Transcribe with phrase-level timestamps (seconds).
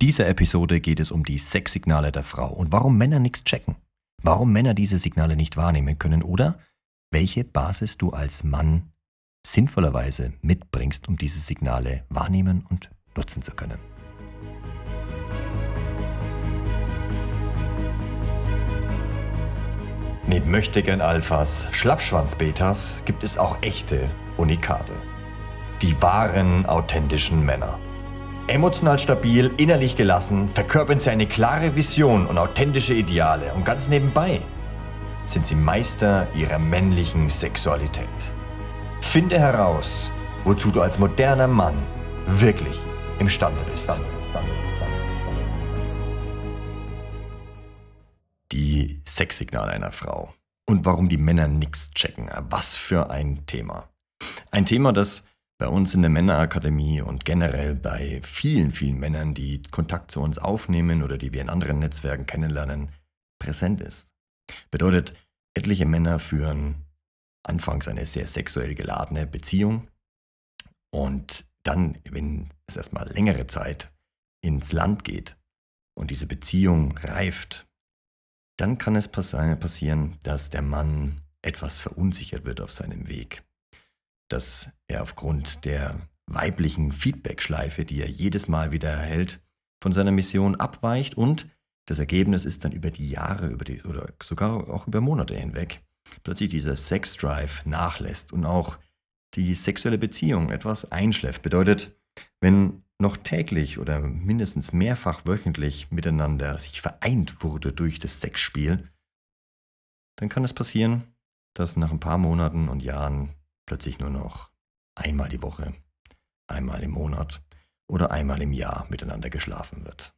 [0.00, 3.76] dieser Episode geht es um die Sexsignale der Frau und warum Männer nichts checken.
[4.22, 6.58] Warum Männer diese Signale nicht wahrnehmen können oder
[7.10, 8.92] welche Basis du als Mann
[9.46, 13.78] sinnvollerweise mitbringst, um diese Signale wahrnehmen und nutzen zu können.
[20.26, 24.94] Neben Möchtegern Alphas, Schlappschwanz-Betas gibt es auch echte Unikate.
[25.82, 27.80] Die wahren, authentischen Männer.
[28.50, 34.40] Emotional stabil, innerlich gelassen, verkörpern sie eine klare Vision und authentische Ideale und ganz nebenbei
[35.24, 38.08] sind sie Meister ihrer männlichen Sexualität.
[39.02, 40.10] Finde heraus,
[40.42, 41.80] wozu du als moderner Mann
[42.26, 42.76] wirklich
[43.20, 44.00] imstande bist.
[48.50, 50.34] Die Sexsignale einer Frau
[50.66, 52.28] und warum die Männer nichts checken.
[52.48, 53.88] Was für ein Thema.
[54.50, 55.29] Ein Thema, das
[55.60, 60.38] bei uns in der Männerakademie und generell bei vielen, vielen Männern, die Kontakt zu uns
[60.38, 62.88] aufnehmen oder die wir in anderen Netzwerken kennenlernen,
[63.38, 64.10] präsent ist.
[64.70, 65.12] Bedeutet,
[65.54, 66.86] etliche Männer führen
[67.42, 69.88] anfangs eine sehr sexuell geladene Beziehung
[70.94, 73.92] und dann, wenn es erstmal längere Zeit
[74.40, 75.36] ins Land geht
[75.94, 77.68] und diese Beziehung reift,
[78.56, 83.42] dann kann es passieren, dass der Mann etwas verunsichert wird auf seinem Weg
[84.30, 89.40] dass er aufgrund der weiblichen Feedback-Schleife, die er jedes Mal wieder erhält,
[89.82, 91.46] von seiner Mission abweicht und
[91.86, 95.82] das Ergebnis ist dann über die Jahre über die, oder sogar auch über Monate hinweg
[96.22, 98.78] plötzlich dieser Sex-Drive nachlässt und auch
[99.34, 101.42] die sexuelle Beziehung etwas einschläft.
[101.42, 101.96] Bedeutet,
[102.40, 108.88] wenn noch täglich oder mindestens mehrfach wöchentlich miteinander sich vereint wurde durch das Sexspiel,
[110.16, 111.04] dann kann es passieren,
[111.54, 113.30] dass nach ein paar Monaten und Jahren
[113.66, 114.50] plötzlich nur noch
[114.94, 115.74] einmal die Woche,
[116.48, 117.42] einmal im Monat
[117.88, 120.14] oder einmal im Jahr miteinander geschlafen wird.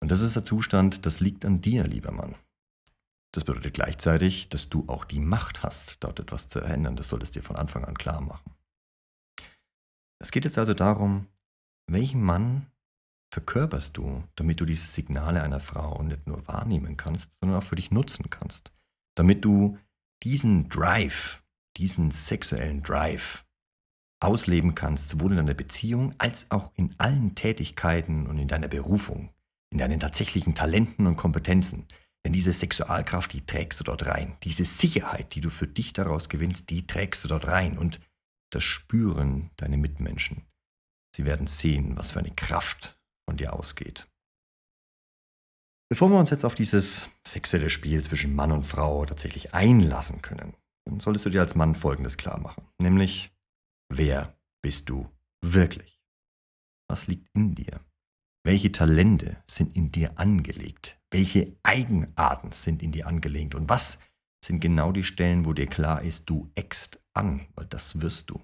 [0.00, 2.36] Und das ist der Zustand, das liegt an dir, lieber Mann.
[3.32, 6.96] Das bedeutet gleichzeitig, dass du auch die Macht hast, dort etwas zu ändern.
[6.96, 8.54] Das solltest dir von Anfang an klar machen.
[10.20, 11.26] Es geht jetzt also darum,
[11.88, 12.66] welchen Mann
[13.32, 17.76] verkörperst du, damit du diese Signale einer Frau nicht nur wahrnehmen kannst, sondern auch für
[17.76, 18.72] dich nutzen kannst.
[19.14, 19.78] Damit du
[20.22, 21.42] diesen Drive,
[21.76, 23.44] diesen sexuellen Drive
[24.20, 29.30] ausleben kannst, sowohl in deiner Beziehung als auch in allen Tätigkeiten und in deiner Berufung,
[29.70, 31.86] in deinen tatsächlichen Talenten und Kompetenzen.
[32.24, 34.36] Denn diese Sexualkraft, die trägst du dort rein.
[34.42, 37.78] Diese Sicherheit, die du für dich daraus gewinnst, die trägst du dort rein.
[37.78, 38.00] Und
[38.50, 40.46] das spüren deine Mitmenschen.
[41.14, 42.98] Sie werden sehen, was für eine Kraft
[43.28, 44.08] von dir ausgeht.
[45.90, 50.54] Bevor wir uns jetzt auf dieses sexuelle Spiel zwischen Mann und Frau tatsächlich einlassen können,
[50.88, 52.66] dann solltest du dir als Mann Folgendes klar machen.
[52.80, 53.30] Nämlich,
[53.92, 55.06] wer bist du
[55.44, 56.00] wirklich?
[56.88, 57.80] Was liegt in dir?
[58.42, 60.98] Welche Talente sind in dir angelegt?
[61.10, 63.54] Welche Eigenarten sind in dir angelegt?
[63.54, 63.98] Und was
[64.42, 68.40] sind genau die Stellen, wo dir klar ist, du eckst an, weil das wirst du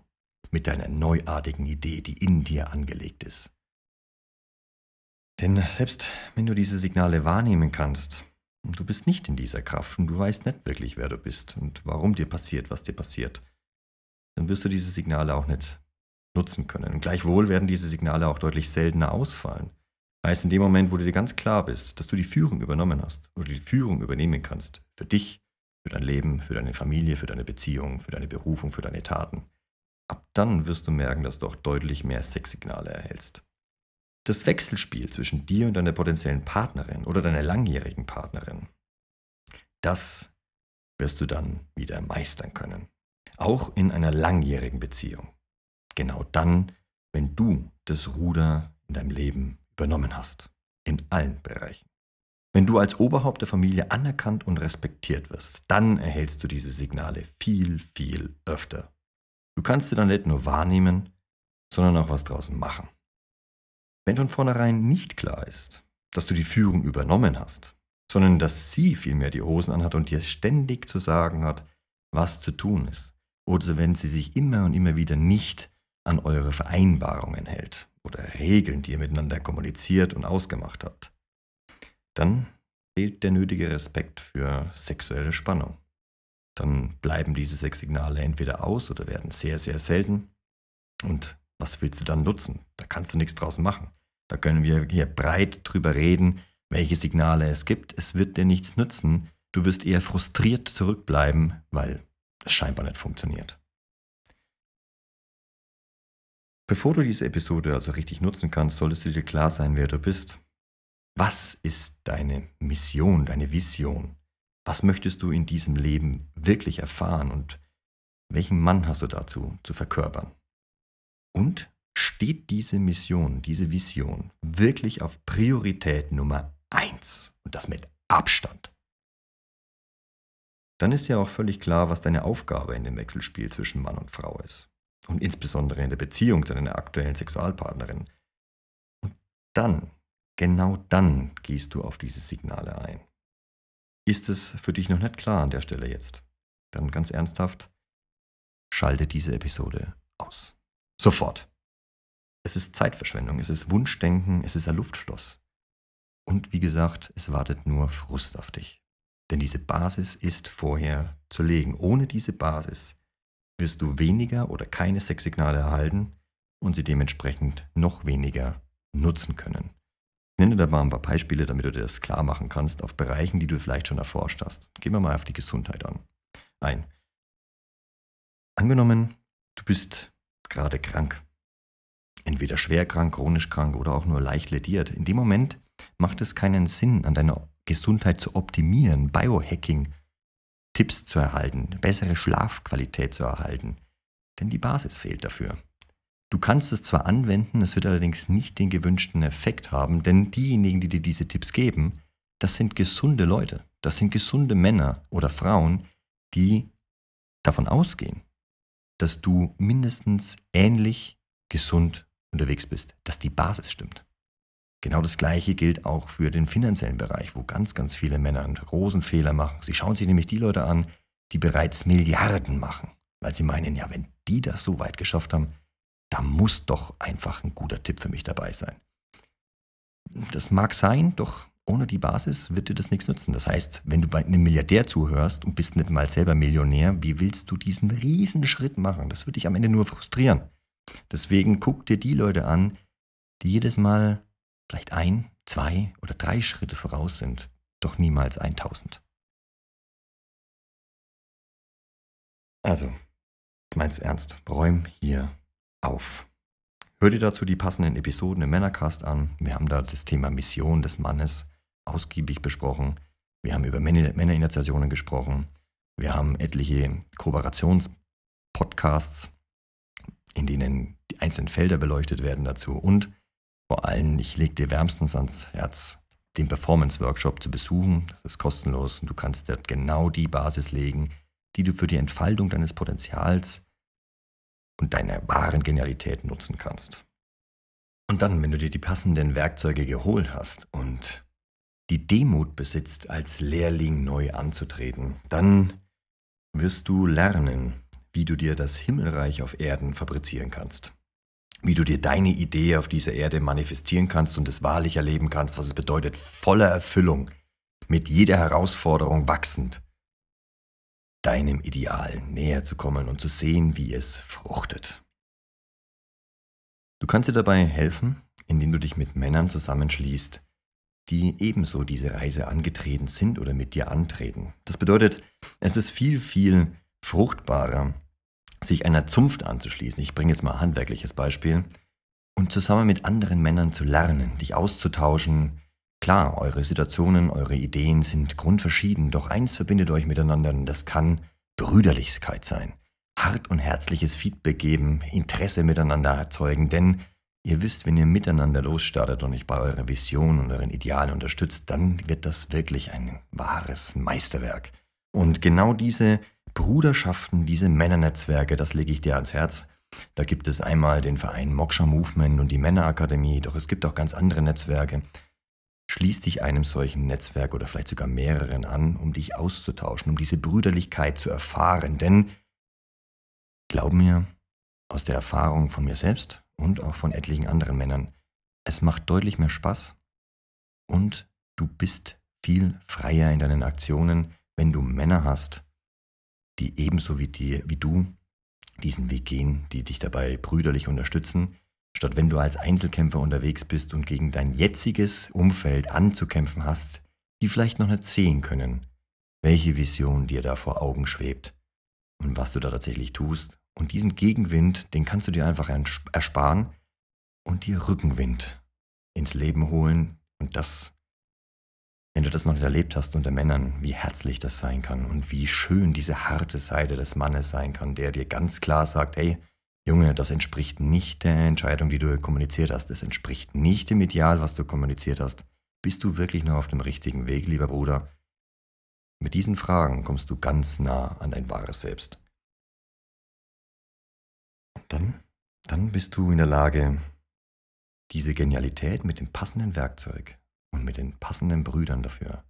[0.50, 3.50] mit deiner neuartigen Idee, die in dir angelegt ist.
[5.40, 8.24] Denn selbst wenn du diese Signale wahrnehmen kannst,
[8.64, 11.80] du bist nicht in dieser Kraft und du weißt nicht wirklich, wer du bist und
[11.84, 13.42] warum dir passiert, was dir passiert.
[14.36, 15.80] Dann wirst du diese Signale auch nicht
[16.34, 16.92] nutzen können.
[16.92, 19.70] Und gleichwohl werden diese Signale auch deutlich seltener ausfallen.
[20.26, 23.02] Heißt, in dem Moment, wo du dir ganz klar bist, dass du die Führung übernommen
[23.02, 25.42] hast oder die Führung übernehmen kannst, für dich,
[25.86, 29.44] für dein Leben, für deine Familie, für deine Beziehung, für deine Berufung, für deine Taten,
[30.08, 33.44] ab dann wirst du merken, dass du auch deutlich mehr Sexsignale erhältst.
[34.26, 38.68] Das Wechselspiel zwischen dir und deiner potenziellen Partnerin oder deiner langjährigen Partnerin,
[39.82, 40.32] das
[40.98, 42.88] wirst du dann wieder meistern können.
[43.36, 45.28] Auch in einer langjährigen Beziehung.
[45.94, 46.72] Genau dann,
[47.12, 50.50] wenn du das Ruder in deinem Leben übernommen hast.
[50.86, 51.88] In allen Bereichen.
[52.54, 57.24] Wenn du als Oberhaupt der Familie anerkannt und respektiert wirst, dann erhältst du diese Signale
[57.42, 58.92] viel, viel öfter.
[59.56, 61.10] Du kannst sie dann nicht nur wahrnehmen,
[61.72, 62.88] sondern auch was draußen machen.
[64.06, 67.76] Wenn von vornherein nicht klar ist, dass du die Führung übernommen hast,
[68.10, 71.66] sondern dass sie vielmehr die Hosen anhat und dir ständig zu sagen hat,
[72.12, 73.14] was zu tun ist,
[73.46, 75.70] oder wenn sie sich immer und immer wieder nicht
[76.06, 81.12] an eure Vereinbarungen hält oder Regeln, die ihr miteinander kommuniziert und ausgemacht habt,
[82.14, 82.46] dann
[82.96, 85.78] fehlt der nötige Respekt für sexuelle Spannung.
[86.56, 90.30] Dann bleiben diese Sexsignale entweder aus oder werden sehr, sehr selten
[91.02, 92.60] und was willst du dann nutzen?
[92.76, 93.90] Da kannst du nichts draus machen.
[94.28, 96.40] Da können wir hier breit drüber reden,
[96.70, 97.96] welche Signale es gibt.
[97.96, 99.30] Es wird dir nichts nützen.
[99.52, 102.02] Du wirst eher frustriert zurückbleiben, weil
[102.44, 103.60] es scheinbar nicht funktioniert.
[106.66, 109.98] Bevor du diese Episode also richtig nutzen kannst, solltest du dir klar sein, wer du
[109.98, 110.42] bist.
[111.16, 114.16] Was ist deine Mission, deine Vision?
[114.66, 117.60] Was möchtest du in diesem Leben wirklich erfahren und
[118.32, 120.32] welchen Mann hast du dazu zu verkörpern?
[121.36, 128.72] Und steht diese Mission, diese Vision wirklich auf Priorität Nummer eins und das mit Abstand?
[130.78, 134.10] Dann ist ja auch völlig klar, was deine Aufgabe in dem Wechselspiel zwischen Mann und
[134.10, 134.68] Frau ist.
[135.06, 138.08] Und insbesondere in der Beziehung zu deiner aktuellen Sexualpartnerin.
[139.02, 139.14] Und
[139.52, 139.90] dann,
[140.36, 143.00] genau dann, gehst du auf diese Signale ein.
[144.06, 146.22] Ist es für dich noch nicht klar an der Stelle jetzt?
[146.72, 147.70] Dann ganz ernsthaft,
[148.72, 150.53] schalte diese Episode aus.
[151.00, 151.50] Sofort.
[152.44, 155.40] Es ist Zeitverschwendung, es ist Wunschdenken, es ist ein Luftschloss.
[156.26, 158.82] Und wie gesagt, es wartet nur Frust auf dich.
[159.30, 161.74] Denn diese Basis ist vorher zu legen.
[161.74, 162.96] Ohne diese Basis
[163.58, 166.12] wirst du weniger oder keine Sexsignale erhalten
[166.62, 168.62] und sie dementsprechend noch weniger
[168.94, 169.70] nutzen können.
[170.36, 172.96] Ich nenne da mal ein paar Beispiele, damit du dir das klar machen kannst, auf
[172.96, 174.74] Bereichen, die du vielleicht schon erforscht hast.
[174.80, 176.00] Gehen wir mal auf die Gesundheit an.
[176.60, 176.84] Ein.
[178.56, 179.14] Angenommen,
[179.54, 180.13] du bist
[180.50, 181.22] gerade krank.
[182.24, 184.90] Entweder schwer krank, chronisch krank oder auch nur leicht lediert.
[184.90, 185.58] In dem Moment
[185.98, 189.88] macht es keinen Sinn, an deiner Gesundheit zu optimieren, Biohacking,
[190.74, 193.76] Tipps zu erhalten, bessere Schlafqualität zu erhalten.
[194.40, 195.56] Denn die Basis fehlt dafür.
[196.30, 200.80] Du kannst es zwar anwenden, es wird allerdings nicht den gewünschten Effekt haben, denn diejenigen,
[200.80, 202.00] die dir diese Tipps geben,
[202.40, 205.86] das sind gesunde Leute, das sind gesunde Männer oder Frauen,
[206.34, 206.68] die
[207.44, 208.23] davon ausgehen,
[209.04, 211.20] dass du mindestens ähnlich
[211.52, 214.06] gesund unterwegs bist, dass die Basis stimmt.
[214.82, 218.54] Genau das Gleiche gilt auch für den finanziellen Bereich, wo ganz, ganz viele Männer einen
[218.54, 219.60] großen Fehler machen.
[219.60, 220.86] Sie schauen sich nämlich die Leute an,
[221.32, 225.52] die bereits Milliarden machen, weil sie meinen, ja, wenn die das so weit geschafft haben,
[226.10, 228.80] da muss doch einfach ein guter Tipp für mich dabei sein.
[230.32, 233.32] Das mag sein, doch ohne die Basis wird dir das nichts nützen.
[233.32, 237.20] Das heißt, wenn du bei einem Milliardär zuhörst und bist nicht mal selber Millionär, wie
[237.20, 239.08] willst du diesen riesen Schritt machen?
[239.08, 240.42] Das würde dich am Ende nur frustrieren.
[241.10, 242.76] Deswegen guck dir die Leute an,
[243.42, 244.22] die jedes Mal
[244.70, 247.50] vielleicht ein, zwei oder drei Schritte voraus sind,
[247.80, 249.02] doch niemals 1000.
[252.62, 252.92] Also,
[253.70, 255.30] ich mein's ernst, räum hier
[255.82, 256.26] auf.
[257.00, 259.36] Hör dir dazu die passenden Episoden im Männercast an.
[259.38, 261.53] Wir haben da das Thema Mission des Mannes
[261.84, 263.00] ausgiebig besprochen.
[263.42, 265.46] Wir haben über Männerinitiationen gesprochen.
[265.96, 269.30] Wir haben etliche Kooperationspodcasts,
[270.34, 272.72] in denen die einzelnen Felder beleuchtet werden dazu.
[272.72, 273.10] Und
[273.70, 276.02] vor allem, ich lege dir wärmstens ans Herz,
[276.36, 278.06] den Performance-Workshop zu besuchen.
[278.08, 281.12] Das ist kostenlos und du kannst dort genau die Basis legen,
[281.56, 283.64] die du für die Entfaltung deines Potenzials
[284.80, 287.04] und deiner wahren Genialität nutzen kannst.
[288.10, 291.24] Und dann, wenn du dir die passenden Werkzeuge geholt hast und
[291.90, 295.72] die Demut besitzt, als Lehrling neu anzutreten, dann
[296.52, 297.74] wirst du lernen,
[298.12, 300.94] wie du dir das Himmelreich auf Erden fabrizieren kannst
[301.64, 305.56] wie du dir deine Idee auf dieser Erde manifestieren kannst und es wahrlich erleben kannst,
[305.56, 307.30] was es bedeutet, voller Erfüllung,
[307.88, 309.82] mit jeder Herausforderung wachsend,
[311.22, 315.02] deinem Ideal näher zu kommen und zu sehen, wie es fruchtet.
[317.00, 320.44] Du kannst dir dabei helfen, indem du dich mit Männern zusammenschließt,
[321.10, 324.54] die ebenso diese Reise angetreten sind oder mit dir antreten.
[324.64, 325.22] Das bedeutet,
[325.60, 326.72] es ist viel, viel
[327.04, 327.94] fruchtbarer,
[328.62, 331.64] sich einer Zunft anzuschließen, ich bringe jetzt mal ein handwerkliches Beispiel,
[332.36, 335.60] und zusammen mit anderen Männern zu lernen, dich auszutauschen.
[336.00, 341.20] Klar, eure Situationen, eure Ideen sind grundverschieden, doch eins verbindet euch miteinander und das kann
[341.56, 342.74] Brüderlichkeit sein.
[343.18, 347.00] Hart und herzliches Feedback geben, Interesse miteinander erzeugen, denn
[347.44, 351.70] ihr wisst, wenn ihr miteinander losstartet und euch bei eurer Vision und euren Idealen unterstützt,
[351.70, 354.72] dann wird das wirklich ein wahres Meisterwerk.
[355.12, 356.20] Und genau diese
[356.54, 359.68] Bruderschaften, diese Männernetzwerke, das lege ich dir ans Herz.
[360.14, 363.94] Da gibt es einmal den Verein Moksha Movement und die Männerakademie, doch es gibt auch
[363.94, 365.02] ganz andere Netzwerke.
[365.90, 370.38] Schließ dich einem solchen Netzwerk oder vielleicht sogar mehreren an, um dich auszutauschen, um diese
[370.38, 371.98] Brüderlichkeit zu erfahren.
[371.98, 372.30] Denn,
[373.68, 374.26] glaub mir,
[374.88, 378.12] aus der Erfahrung von mir selbst und auch von etlichen anderen Männern,
[378.64, 379.94] es macht deutlich mehr Spaß
[380.90, 385.64] und du bist viel freier in deinen Aktionen, wenn du Männer hast,
[386.58, 388.06] die ebenso wie, die, wie du
[388.82, 391.56] diesen Weg gehen, die dich dabei brüderlich unterstützen,
[391.96, 397.02] statt wenn du als Einzelkämpfer unterwegs bist und gegen dein jetziges Umfeld anzukämpfen hast,
[397.42, 398.86] die vielleicht noch nicht sehen können,
[399.42, 401.54] welche Vision dir da vor Augen schwebt
[402.22, 405.68] und was du da tatsächlich tust Und diesen Gegenwind, den kannst du dir einfach
[406.12, 406.70] ersparen
[407.44, 408.62] und dir Rückenwind
[409.14, 410.18] ins Leben holen.
[410.40, 410.92] Und das,
[412.14, 415.30] wenn du das noch nicht erlebt hast unter Männern, wie herzlich das sein kann und
[415.32, 419.38] wie schön diese harte Seite des Mannes sein kann, der dir ganz klar sagt, hey,
[419.86, 422.90] Junge, das entspricht nicht der Entscheidung, die du kommuniziert hast.
[422.90, 425.44] Es entspricht nicht dem Ideal, was du kommuniziert hast.
[425.82, 428.08] Bist du wirklich noch auf dem richtigen Weg, lieber Bruder?
[429.22, 432.18] Mit diesen Fragen kommst du ganz nah an dein wahres Selbst.
[434.88, 435.22] Dann,
[435.66, 437.00] dann bist du in der Lage,
[438.12, 440.38] diese Genialität mit dem passenden Werkzeug
[440.72, 442.44] und mit den passenden Brüdern dafür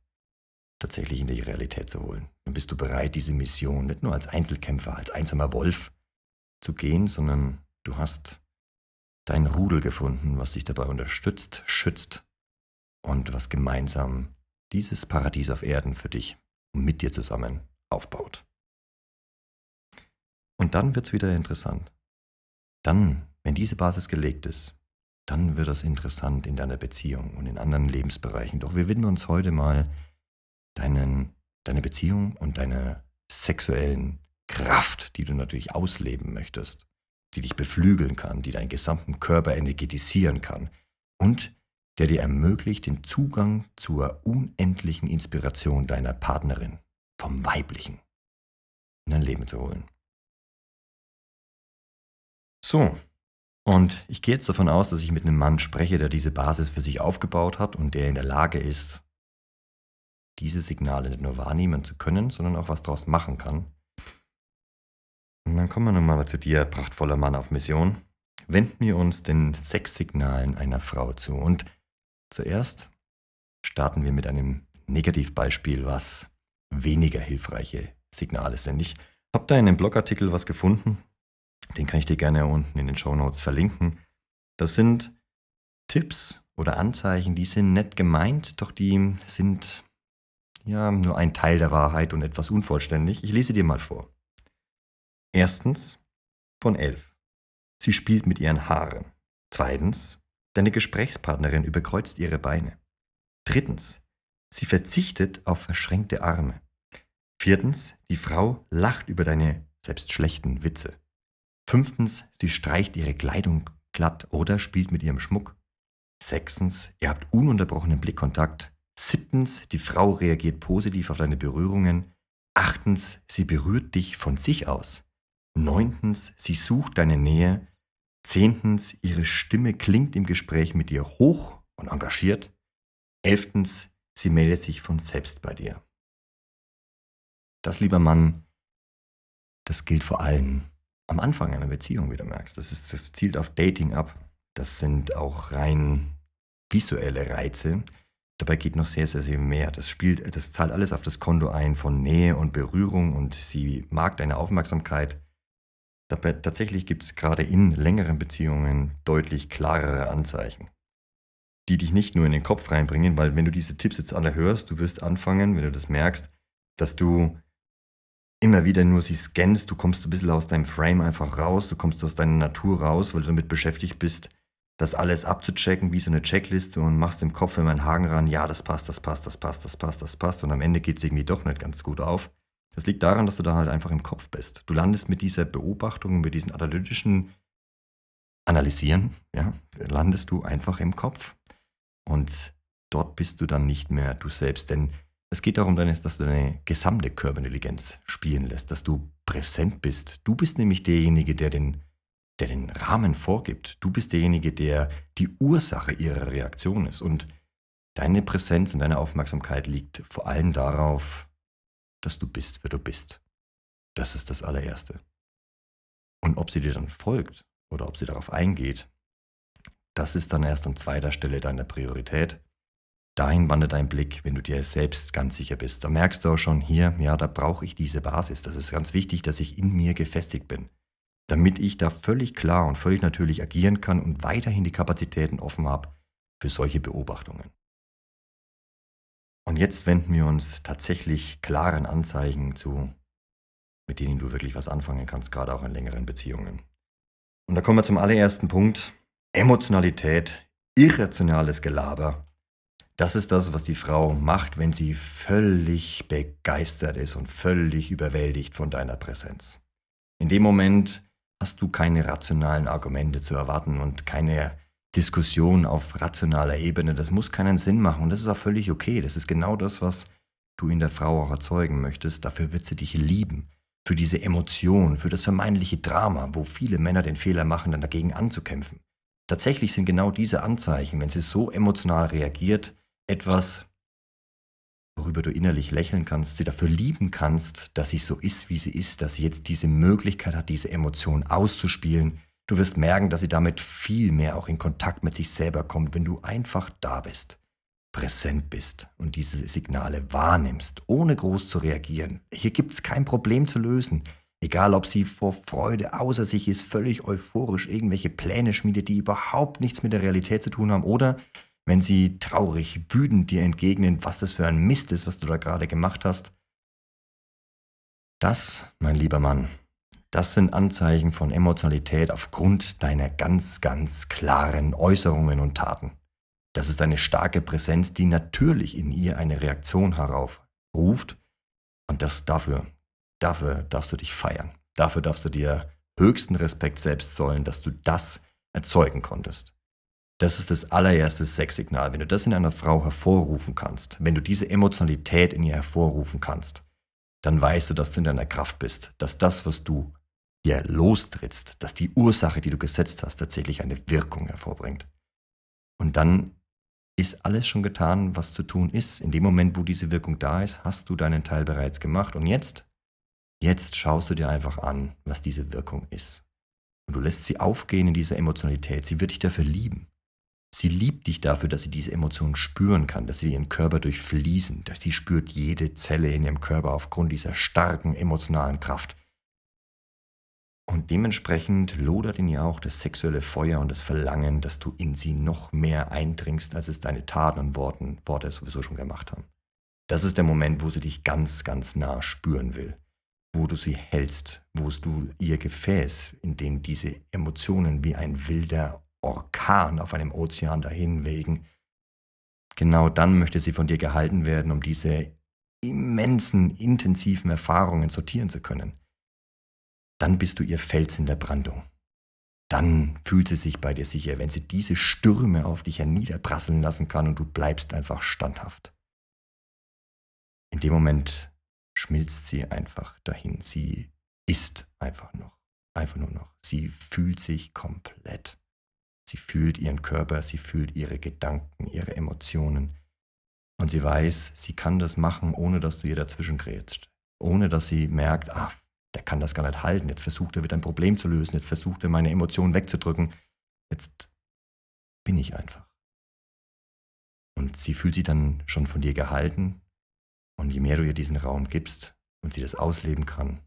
[0.80, 2.28] tatsächlich in die Realität zu holen.
[2.44, 5.92] Dann bist du bereit, diese Mission nicht nur als Einzelkämpfer, als einsamer Wolf
[6.60, 8.42] zu gehen, sondern du hast
[9.26, 12.26] dein Rudel gefunden, was dich dabei unterstützt, schützt
[13.02, 14.34] und was gemeinsam
[14.72, 16.36] dieses Paradies auf Erden für dich
[16.74, 17.60] und mit dir zusammen
[17.90, 18.44] aufbaut.
[20.58, 21.93] Und dann wird es wieder interessant.
[22.84, 24.76] Dann, wenn diese Basis gelegt ist,
[25.26, 28.60] dann wird es interessant in deiner Beziehung und in anderen Lebensbereichen.
[28.60, 29.88] Doch wir widmen uns heute mal
[30.74, 36.86] deinen, deiner Beziehung und deiner sexuellen Kraft, die du natürlich ausleben möchtest,
[37.34, 40.68] die dich beflügeln kann, die deinen gesamten Körper energetisieren kann
[41.18, 41.52] und
[41.98, 46.78] der dir ermöglicht, den Zugang zur unendlichen Inspiration deiner Partnerin,
[47.18, 48.00] vom Weiblichen,
[49.06, 49.84] in dein Leben zu holen.
[52.64, 52.98] So,
[53.66, 56.70] und ich gehe jetzt davon aus, dass ich mit einem Mann spreche, der diese Basis
[56.70, 59.04] für sich aufgebaut hat und der in der Lage ist,
[60.38, 63.66] diese Signale nicht nur wahrnehmen zu können, sondern auch was daraus machen kann.
[65.46, 67.96] Und dann kommen wir nun mal zu dir, prachtvoller Mann auf Mission.
[68.46, 71.34] Wenden wir uns den Sexsignalen einer Frau zu.
[71.34, 71.66] Und
[72.30, 72.90] zuerst
[73.62, 76.30] starten wir mit einem Negativbeispiel, was
[76.70, 78.80] weniger hilfreiche Signale sind.
[78.80, 78.94] Ich
[79.34, 81.04] habe da in einem Blogartikel was gefunden,
[81.76, 83.98] den kann ich dir gerne unten in den Show Notes verlinken.
[84.58, 85.14] Das sind
[85.88, 89.84] Tipps oder Anzeichen, die sind nett gemeint, doch die sind
[90.64, 93.24] ja nur ein Teil der Wahrheit und etwas unvollständig.
[93.24, 94.08] Ich lese dir mal vor.
[95.32, 96.00] Erstens
[96.62, 97.14] von 11.
[97.82, 99.04] Sie spielt mit ihren Haaren.
[99.50, 100.20] Zweitens,
[100.54, 102.78] deine Gesprächspartnerin überkreuzt ihre Beine.
[103.44, 104.02] Drittens,
[104.52, 106.62] sie verzichtet auf verschränkte Arme.
[107.40, 110.98] Viertens, die Frau lacht über deine selbst schlechten Witze.
[111.68, 115.56] Fünftens, sie streicht ihre Kleidung glatt oder spielt mit ihrem Schmuck.
[116.22, 118.72] Sechstens, ihr habt ununterbrochenen Blickkontakt.
[118.98, 122.14] Siebtens, die Frau reagiert positiv auf deine Berührungen.
[122.54, 125.04] Achtens, sie berührt dich von sich aus.
[125.56, 127.66] Neuntens, sie sucht deine Nähe.
[128.24, 132.52] Zehntens, ihre Stimme klingt im Gespräch mit dir hoch und engagiert.
[133.22, 135.84] Elftens, sie meldet sich von selbst bei dir.
[137.62, 138.44] Das, lieber Mann,
[139.64, 140.64] das gilt vor allem
[141.06, 142.56] am Anfang einer Beziehung wieder merkst.
[142.56, 144.14] Das, ist, das zielt auf Dating ab.
[144.54, 146.14] Das sind auch rein
[146.70, 147.82] visuelle Reize.
[148.38, 149.70] Dabei geht noch sehr, sehr, sehr mehr.
[149.70, 153.86] Das spielt, das zahlt alles auf das Konto ein von Nähe und Berührung und sie
[153.90, 155.20] mag deine Aufmerksamkeit.
[156.10, 160.68] Dabei tatsächlich gibt es gerade in längeren Beziehungen deutlich klarere Anzeichen,
[161.68, 164.34] die dich nicht nur in den Kopf reinbringen, weil wenn du diese Tipps jetzt alle
[164.34, 166.28] hörst, du wirst anfangen, wenn du das merkst,
[166.76, 167.38] dass du
[168.44, 171.76] immer wieder nur sie scannst, du kommst ein bisschen aus deinem Frame einfach raus, du
[171.76, 174.28] kommst aus deiner Natur raus, weil du damit beschäftigt bist,
[174.78, 178.26] das alles abzuchecken, wie so eine Checkliste und machst im Kopf immer einen Haken ran,
[178.26, 180.98] ja, das passt, das passt, das passt, das passt, das passt und am Ende geht
[180.98, 182.30] es irgendwie doch nicht ganz gut auf.
[182.74, 184.64] Das liegt daran, dass du da halt einfach im Kopf bist.
[184.66, 187.32] Du landest mit dieser Beobachtung, mit diesen analytischen
[188.46, 191.34] Analysieren, ja, landest du einfach im Kopf.
[192.06, 192.52] Und
[192.90, 194.90] dort bist du dann nicht mehr du selbst, denn
[195.34, 200.20] es geht darum, dass du deine gesamte Körperintelligenz spielen lässt, dass du präsent bist.
[200.22, 201.82] Du bist nämlich derjenige, der den,
[202.38, 203.76] der den Rahmen vorgibt.
[203.80, 207.02] Du bist derjenige, der die Ursache ihrer Reaktion ist.
[207.02, 207.26] Und
[207.94, 211.28] deine Präsenz und deine Aufmerksamkeit liegt vor allem darauf,
[212.00, 213.20] dass du bist, wer du bist.
[213.94, 215.00] Das ist das allererste.
[216.20, 218.88] Und ob sie dir dann folgt oder ob sie darauf eingeht,
[219.94, 222.38] das ist dann erst an zweiter Stelle deiner Priorität.
[223.16, 225.84] Dahin wandert dein Blick, wenn du dir selbst ganz sicher bist.
[225.84, 228.42] Da merkst du auch schon hier, ja, da brauche ich diese Basis.
[228.42, 230.68] Das ist ganz wichtig, dass ich in mir gefestigt bin,
[231.28, 235.68] damit ich da völlig klar und völlig natürlich agieren kann und weiterhin die Kapazitäten offen
[235.68, 235.94] habe
[236.42, 237.50] für solche Beobachtungen.
[239.46, 242.92] Und jetzt wenden wir uns tatsächlich klaren Anzeichen zu,
[243.86, 246.62] mit denen du wirklich was anfangen kannst, gerade auch in längeren Beziehungen.
[247.46, 248.92] Und da kommen wir zum allerersten Punkt.
[249.32, 252.26] Emotionalität, irrationales Gelaber
[252.96, 258.54] das ist das, was die Frau macht, wenn sie völlig begeistert ist und völlig überwältigt
[258.54, 259.64] von deiner Präsenz.
[260.20, 261.02] In dem Moment
[261.42, 264.56] hast du keine rationalen Argumente zu erwarten und keine
[264.94, 266.94] Diskussion auf rationaler Ebene.
[266.94, 269.00] Das muss keinen Sinn machen und das ist auch völlig okay.
[269.00, 270.12] Das ist genau das, was
[270.56, 272.24] du in der Frau auch erzeugen möchtest.
[272.24, 273.48] Dafür wird sie dich lieben.
[273.86, 278.14] Für diese Emotion, für das vermeintliche Drama, wo viele Männer den Fehler machen, dann dagegen
[278.14, 278.80] anzukämpfen.
[279.26, 282.74] Tatsächlich sind genau diese Anzeichen, wenn sie so emotional reagiert,
[283.06, 283.66] etwas,
[284.96, 288.70] worüber du innerlich lächeln kannst, sie dafür lieben kannst, dass sie so ist, wie sie
[288.70, 292.20] ist, dass sie jetzt diese Möglichkeit hat, diese Emotion auszuspielen.
[292.46, 295.94] Du wirst merken, dass sie damit viel mehr auch in Kontakt mit sich selber kommt,
[295.94, 297.38] wenn du einfach da bist,
[297.92, 302.20] präsent bist und diese Signale wahrnimmst, ohne groß zu reagieren.
[302.32, 304.02] Hier gibt es kein Problem zu lösen.
[304.40, 309.62] Egal, ob sie vor Freude außer sich ist, völlig euphorisch irgendwelche Pläne schmiedet, die überhaupt
[309.62, 311.16] nichts mit der Realität zu tun haben, oder
[311.66, 315.36] wenn sie traurig, wütend dir entgegnen, was das für ein Mist ist, was du da
[315.36, 316.32] gerade gemacht hast.
[318.20, 319.48] Das, mein lieber Mann,
[320.10, 325.92] das sind Anzeichen von Emotionalität aufgrund deiner ganz, ganz klaren Äußerungen und Taten.
[326.54, 331.18] Das ist eine starke Präsenz, die natürlich in ihr eine Reaktion heraufruft.
[331.90, 332.66] Und das dafür,
[333.20, 334.54] dafür darfst du dich feiern.
[334.76, 339.53] Dafür darfst du dir höchsten Respekt selbst zollen, dass du das erzeugen konntest.
[340.18, 341.92] Das ist das allererste Sexsignal.
[341.92, 346.20] Wenn du das in einer Frau hervorrufen kannst, wenn du diese Emotionalität in ihr hervorrufen
[346.20, 346.64] kannst,
[347.22, 349.92] dann weißt du, dass du in deiner Kraft bist, dass das, was du
[350.44, 354.86] hier lostrittst, dass die Ursache, die du gesetzt hast, tatsächlich eine Wirkung hervorbringt.
[355.80, 356.36] Und dann
[356.96, 359.00] ist alles schon getan, was zu tun ist.
[359.00, 362.14] In dem Moment, wo diese Wirkung da ist, hast du deinen Teil bereits gemacht.
[362.14, 362.66] Und jetzt,
[363.42, 366.24] jetzt schaust du dir einfach an, was diese Wirkung ist.
[366.86, 368.86] Und du lässt sie aufgehen in dieser Emotionalität.
[368.86, 369.88] Sie wird dich dafür lieben.
[370.54, 374.62] Sie liebt dich dafür, dass sie diese Emotionen spüren kann, dass sie ihren Körper durchfließen,
[374.62, 378.96] dass sie spürt jede Zelle in ihrem Körper aufgrund dieser starken emotionalen Kraft.
[380.70, 384.94] Und dementsprechend lodert in ihr auch das sexuelle Feuer und das Verlangen, dass du in
[384.94, 389.24] sie noch mehr eindringst, als es deine Taten und Worten, Worte sowieso schon gemacht haben.
[389.88, 392.78] Das ist der Moment, wo sie dich ganz, ganz nah spüren will,
[393.34, 398.83] wo du sie hältst, wo du ihr Gefäß, in dem diese Emotionen wie ein wilder
[399.04, 401.46] Orkan auf einem Ozean dahin wegen.
[402.56, 405.16] Genau dann möchte sie von dir gehalten werden, um diese
[405.62, 408.78] immensen, intensiven Erfahrungen sortieren zu können.
[409.98, 411.64] Dann bist du ihr Fels in der Brandung.
[412.50, 416.88] Dann fühlt sie sich bei dir sicher, wenn sie diese Stürme auf dich herniederprasseln lassen
[416.88, 418.74] kann und du bleibst einfach standhaft.
[420.52, 421.32] In dem Moment
[421.76, 423.40] schmilzt sie einfach dahin.
[423.40, 423.90] Sie
[424.26, 425.38] ist einfach noch.
[425.74, 426.32] Einfach nur noch.
[426.44, 428.38] Sie fühlt sich komplett.
[429.06, 432.74] Sie fühlt ihren Körper, sie fühlt ihre Gedanken, ihre Emotionen.
[433.60, 436.90] Und sie weiß, sie kann das machen, ohne dass du ihr dazwischen grätst.
[437.20, 438.52] Ohne dass sie merkt, ah,
[438.94, 439.88] der kann das gar nicht halten.
[439.88, 441.34] Jetzt versucht er wieder ein Problem zu lösen.
[441.34, 443.12] Jetzt versucht er meine Emotionen wegzudrücken.
[443.70, 444.10] Jetzt
[445.04, 445.68] bin ich einfach.
[447.36, 449.60] Und sie fühlt sich dann schon von dir gehalten.
[450.36, 453.40] Und je mehr du ihr diesen Raum gibst und sie das ausleben kann,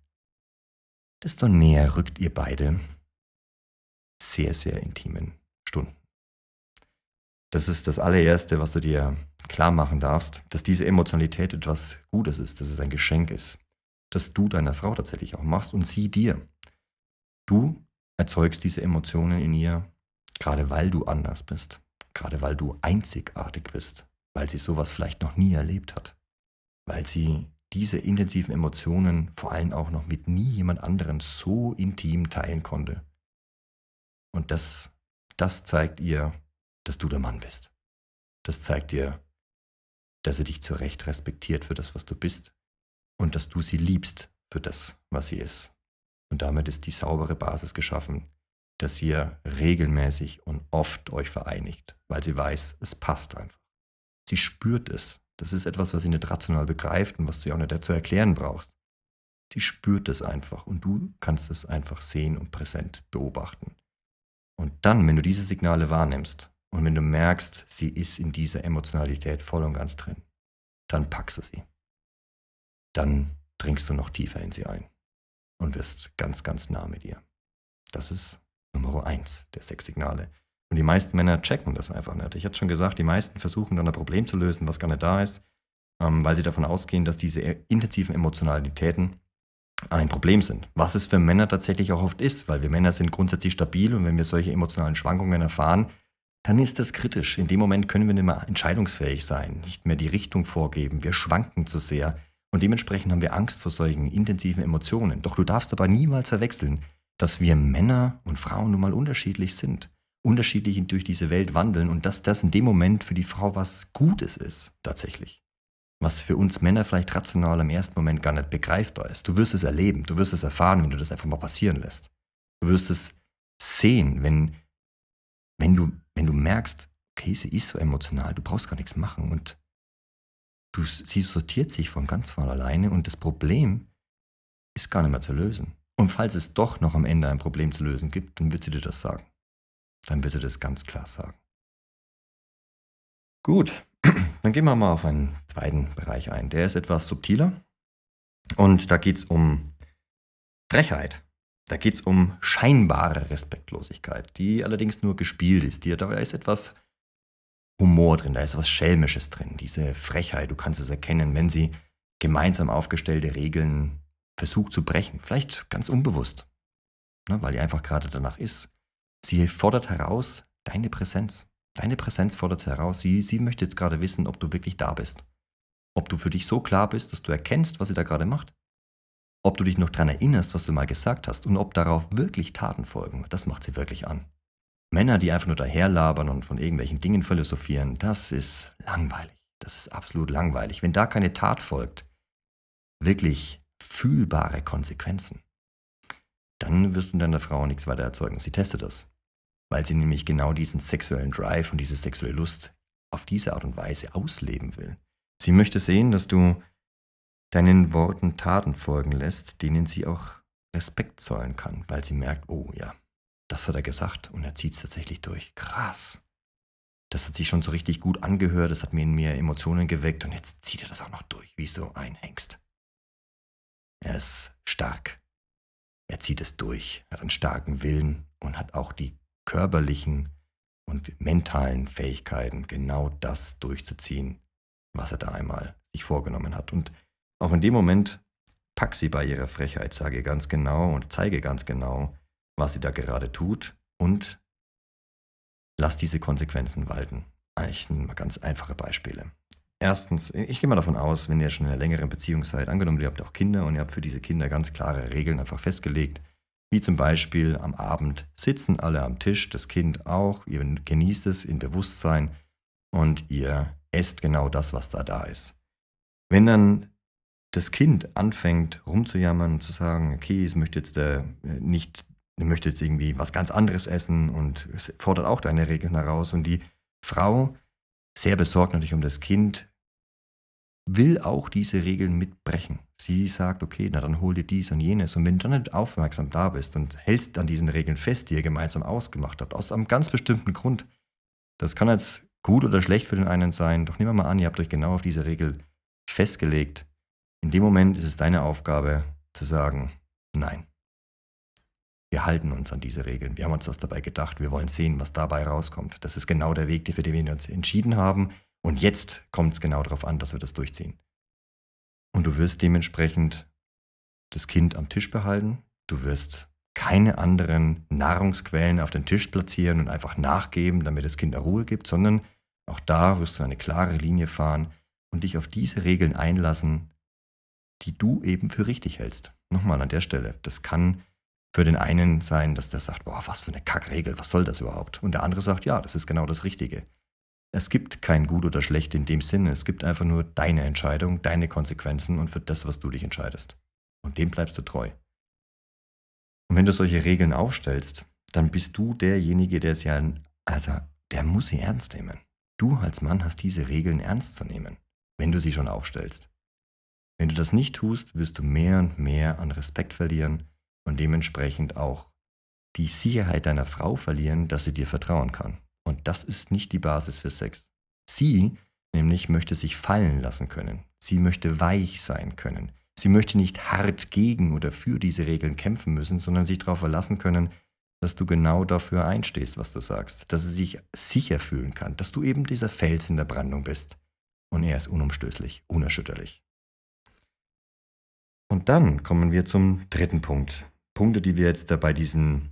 [1.23, 2.79] desto näher rückt ihr beide
[4.21, 5.33] sehr, sehr intimen
[5.67, 5.95] Stunden.
[7.51, 12.39] Das ist das allererste, was du dir klar machen darfst, dass diese Emotionalität etwas Gutes
[12.39, 13.60] ist, dass es ein Geschenk ist,
[14.12, 16.47] dass du deiner Frau tatsächlich auch machst und sie dir.
[17.47, 17.82] Du
[18.17, 19.89] erzeugst diese Emotionen in ihr,
[20.39, 21.82] gerade weil du anders bist,
[22.13, 26.17] gerade weil du einzigartig bist, weil sie sowas vielleicht noch nie erlebt hat,
[26.86, 32.30] weil sie diese intensiven Emotionen vor allem auch noch mit nie jemand anderen so intim
[32.30, 33.06] teilen konnte.
[34.34, 34.96] Und das
[35.38, 36.34] das zeigt ihr,
[36.86, 37.71] dass du der Mann bist.
[38.43, 39.23] Das zeigt ihr,
[40.23, 42.54] dass sie dich zu Recht respektiert für das, was du bist
[43.19, 45.73] und dass du sie liebst für das, was sie ist.
[46.32, 48.30] Und damit ist die saubere Basis geschaffen,
[48.80, 53.60] dass ihr regelmäßig und oft euch vereinigt, weil sie weiß, es passt einfach.
[54.30, 55.21] Sie spürt es.
[55.39, 57.93] Das ist etwas, was sie nicht rational begreift und was du ja auch nicht dazu
[57.93, 58.73] erklären brauchst.
[59.54, 63.76] Sie spürt es einfach und du kannst es einfach sehen und präsent beobachten.
[64.59, 68.63] Und dann, wenn du diese Signale wahrnimmst und wenn du merkst, sie ist in dieser
[68.63, 70.23] Emotionalität voll und ganz drin,
[70.89, 71.63] dann packst du sie.
[72.93, 74.89] Dann dringst du noch tiefer in sie ein
[75.59, 77.21] und wirst ganz, ganz nah mit ihr.
[77.91, 78.41] Das ist
[78.73, 80.31] Nummer eins der Sexsignale.
[80.69, 82.35] Und die meisten Männer checken das einfach nicht.
[82.35, 85.03] Ich hatte schon gesagt, die meisten versuchen dann ein Problem zu lösen, was gar nicht
[85.03, 85.41] da ist,
[86.01, 89.19] ähm, weil sie davon ausgehen, dass diese intensiven Emotionalitäten
[89.89, 90.67] ein Problem sind.
[90.75, 94.05] Was es für Männer tatsächlich auch oft ist, weil wir Männer sind grundsätzlich stabil und
[94.05, 95.87] wenn wir solche emotionalen Schwankungen erfahren,
[96.43, 97.37] dann ist das kritisch.
[97.37, 101.03] In dem Moment können wir nicht mehr entscheidungsfähig sein, nicht mehr die Richtung vorgeben.
[101.03, 102.17] Wir schwanken zu sehr
[102.51, 105.21] und dementsprechend haben wir Angst vor solchen intensiven Emotionen.
[105.21, 106.79] Doch du darfst aber niemals verwechseln,
[107.17, 109.89] dass wir Männer und Frauen nun mal unterschiedlich sind,
[110.23, 113.91] unterschiedlich durch diese Welt wandeln und dass das in dem Moment für die Frau was
[113.93, 115.43] Gutes ist, tatsächlich.
[115.99, 119.27] Was für uns Männer vielleicht rational im ersten Moment gar nicht begreifbar ist.
[119.27, 122.12] Du wirst es erleben, du wirst es erfahren, wenn du das einfach mal passieren lässt.
[122.62, 123.19] Du wirst es
[123.62, 124.55] sehen, wenn,
[125.60, 129.31] wenn, du, wenn du merkst, okay, sie ist so emotional, du brauchst gar nichts machen
[129.31, 129.57] und
[130.75, 133.88] du, sie sortiert sich von ganz von alleine und das Problem
[134.75, 135.75] ist gar nicht mehr zu lösen.
[135.99, 138.71] Und falls es doch noch am Ende ein Problem zu lösen gibt, dann wird sie
[138.71, 139.25] dir das sagen.
[140.05, 141.38] Dann wird sie das ganz klar sagen.
[143.43, 143.86] Gut,
[144.41, 146.50] dann gehen wir mal auf einen zweiten Bereich ein.
[146.50, 147.54] Der ist etwas subtiler.
[148.56, 149.73] Und da geht es um
[150.71, 151.23] Frechheit.
[151.67, 155.86] Da geht es um scheinbare Respektlosigkeit, die allerdings nur gespielt ist.
[155.86, 156.76] da ist etwas
[157.80, 160.50] Humor drin, da ist was Schelmisches drin, diese Frechheit.
[160.50, 161.71] Du kannst es erkennen, wenn sie
[162.19, 164.02] gemeinsam aufgestellte Regeln
[164.39, 165.19] versucht zu brechen.
[165.19, 166.47] Vielleicht ganz unbewusst,
[167.30, 168.69] ne, weil die einfach gerade danach ist.
[169.23, 171.46] Sie fordert heraus deine Präsenz.
[171.77, 173.01] Deine Präsenz fordert sie heraus.
[173.01, 175.23] Sie, sie möchte jetzt gerade wissen, ob du wirklich da bist.
[175.95, 178.53] Ob du für dich so klar bist, dass du erkennst, was sie da gerade macht.
[179.45, 182.51] Ob du dich noch daran erinnerst, was du mal gesagt hast und ob darauf wirklich
[182.51, 183.25] Taten folgen.
[183.29, 184.25] Das macht sie wirklich an.
[184.91, 189.35] Männer, die einfach nur daherlabern und von irgendwelchen Dingen philosophieren, das ist langweilig.
[189.59, 190.81] Das ist absolut langweilig.
[190.81, 192.05] Wenn da keine Tat folgt,
[192.99, 195.43] wirklich fühlbare Konsequenzen,
[196.59, 198.39] dann wirst du deiner Frau nichts weiter erzeugen.
[198.39, 199.11] Sie testet das,
[199.69, 202.73] weil sie nämlich genau diesen sexuellen Drive und diese sexuelle Lust
[203.13, 204.97] auf diese Art und Weise ausleben will.
[205.41, 206.62] Sie möchte sehen, dass du
[207.51, 210.36] deinen Worten Taten folgen lässt, denen sie auch
[210.75, 212.93] Respekt zollen kann, weil sie merkt, oh ja,
[213.49, 215.56] das hat er gesagt und er zieht es tatsächlich durch.
[215.56, 216.23] Krass.
[217.10, 220.25] Das hat sich schon so richtig gut angehört, das hat mir in mir Emotionen geweckt
[220.25, 222.60] und jetzt zieht er das auch noch durch, wie so ein Hengst.
[224.03, 225.21] Er ist stark.
[226.10, 230.29] Er zieht es durch, hat einen starken Willen und hat auch die körperlichen
[230.88, 234.39] und mentalen Fähigkeiten, genau das durchzuziehen,
[234.93, 236.73] was er da einmal sich vorgenommen hat.
[236.73, 236.91] Und
[237.39, 238.21] auch in dem Moment
[238.75, 242.13] pack sie bei ihrer Frechheit, sage ganz genau und zeige ganz genau,
[242.57, 244.39] was sie da gerade tut und
[245.79, 247.25] lass diese Konsequenzen walten.
[247.55, 249.31] Eigentlich mal ganz einfache Beispiele.
[249.79, 252.99] Erstens, ich gehe mal davon aus, wenn ihr schon in einer längeren Beziehung seid, angenommen,
[252.99, 256.21] ihr habt auch Kinder und ihr habt für diese Kinder ganz klare Regeln einfach festgelegt,
[256.71, 261.45] wie zum Beispiel am Abend sitzen alle am Tisch, das Kind auch, ihr genießt es
[261.45, 262.32] in Bewusstsein
[262.91, 265.56] und ihr esst genau das, was da da ist.
[266.30, 266.89] Wenn dann
[267.51, 272.06] das Kind anfängt rumzujammern und zu sagen, okay, es möchte jetzt äh, nicht,
[272.38, 276.43] möchte jetzt irgendwie was ganz anderes essen und es fordert auch deine Regeln heraus und
[276.43, 276.62] die
[277.03, 277.56] Frau
[278.17, 279.69] sehr besorgt natürlich um das Kind,
[280.95, 282.80] will auch diese Regeln mitbrechen.
[283.00, 285.15] Sie sagt, okay, na dann hol dir dies und jenes.
[285.15, 288.36] Und wenn du dann nicht aufmerksam da bist und hältst an diesen Regeln fest, die
[288.36, 290.86] ihr gemeinsam ausgemacht habt, aus einem ganz bestimmten Grund,
[291.60, 294.39] das kann jetzt gut oder schlecht für den einen sein, doch nehmen wir mal an,
[294.39, 295.54] ihr habt euch genau auf diese Regel
[296.10, 296.86] festgelegt.
[297.43, 299.91] In dem Moment ist es deine Aufgabe zu sagen,
[300.36, 300.65] nein.
[302.10, 303.38] Wir halten uns an diese Regeln.
[303.38, 304.39] Wir haben uns was dabei gedacht.
[304.39, 305.97] Wir wollen sehen, was dabei rauskommt.
[306.06, 308.32] Das ist genau der Weg, für den wir uns entschieden haben.
[308.67, 310.99] Und jetzt kommt es genau darauf an, dass wir das durchziehen.
[312.13, 313.49] Und du wirst dementsprechend
[314.34, 315.63] das Kind am Tisch behalten.
[315.88, 321.34] Du wirst keine anderen Nahrungsquellen auf den Tisch platzieren und einfach nachgeben, damit das Kind
[321.38, 322.25] Ruhe gibt, sondern
[322.65, 324.73] auch da wirst du eine klare Linie fahren
[325.13, 326.91] und dich auf diese Regeln einlassen,
[327.84, 329.34] die du eben für richtig hältst.
[329.49, 331.03] Nochmal an der Stelle, das kann
[331.56, 334.60] für den einen sein, dass der sagt, boah, was für eine Kackregel, was soll das
[334.60, 335.01] überhaupt?
[335.01, 336.86] Und der andere sagt, ja, das ist genau das Richtige.
[337.53, 341.21] Es gibt kein Gut oder Schlecht in dem Sinne, es gibt einfach nur deine Entscheidung,
[341.21, 343.57] deine Konsequenzen und für das, was du dich entscheidest.
[344.05, 344.91] Und dem bleibst du treu.
[346.49, 350.01] Und wenn du solche Regeln aufstellst, dann bist du derjenige, der es ja,
[350.45, 350.73] also
[351.12, 352.19] der muss sie ernst nehmen.
[352.60, 354.77] Du als Mann hast diese Regeln ernst zu nehmen,
[355.17, 356.29] wenn du sie schon aufstellst.
[357.19, 360.43] Wenn du das nicht tust, wirst du mehr und mehr an Respekt verlieren
[360.86, 362.12] und dementsprechend auch
[362.75, 365.57] die Sicherheit deiner Frau verlieren, dass sie dir vertrauen kann.
[365.88, 367.69] Und das ist nicht die Basis für Sex.
[368.10, 368.58] Sie
[368.93, 370.84] nämlich möchte sich fallen lassen können.
[371.00, 372.73] Sie möchte weich sein können.
[373.00, 377.19] Sie möchte nicht hart gegen oder für diese Regeln kämpfen müssen, sondern sich darauf verlassen
[377.19, 377.52] können,
[378.02, 382.12] dass du genau dafür einstehst, was du sagst, dass sie sich sicher fühlen kann, dass
[382.12, 383.97] du eben dieser Fels in der Brandung bist.
[384.50, 386.43] Und er ist unumstößlich, unerschütterlich.
[388.50, 392.50] Und dann kommen wir zum dritten Punkt, Punkte, die wir jetzt bei diesen,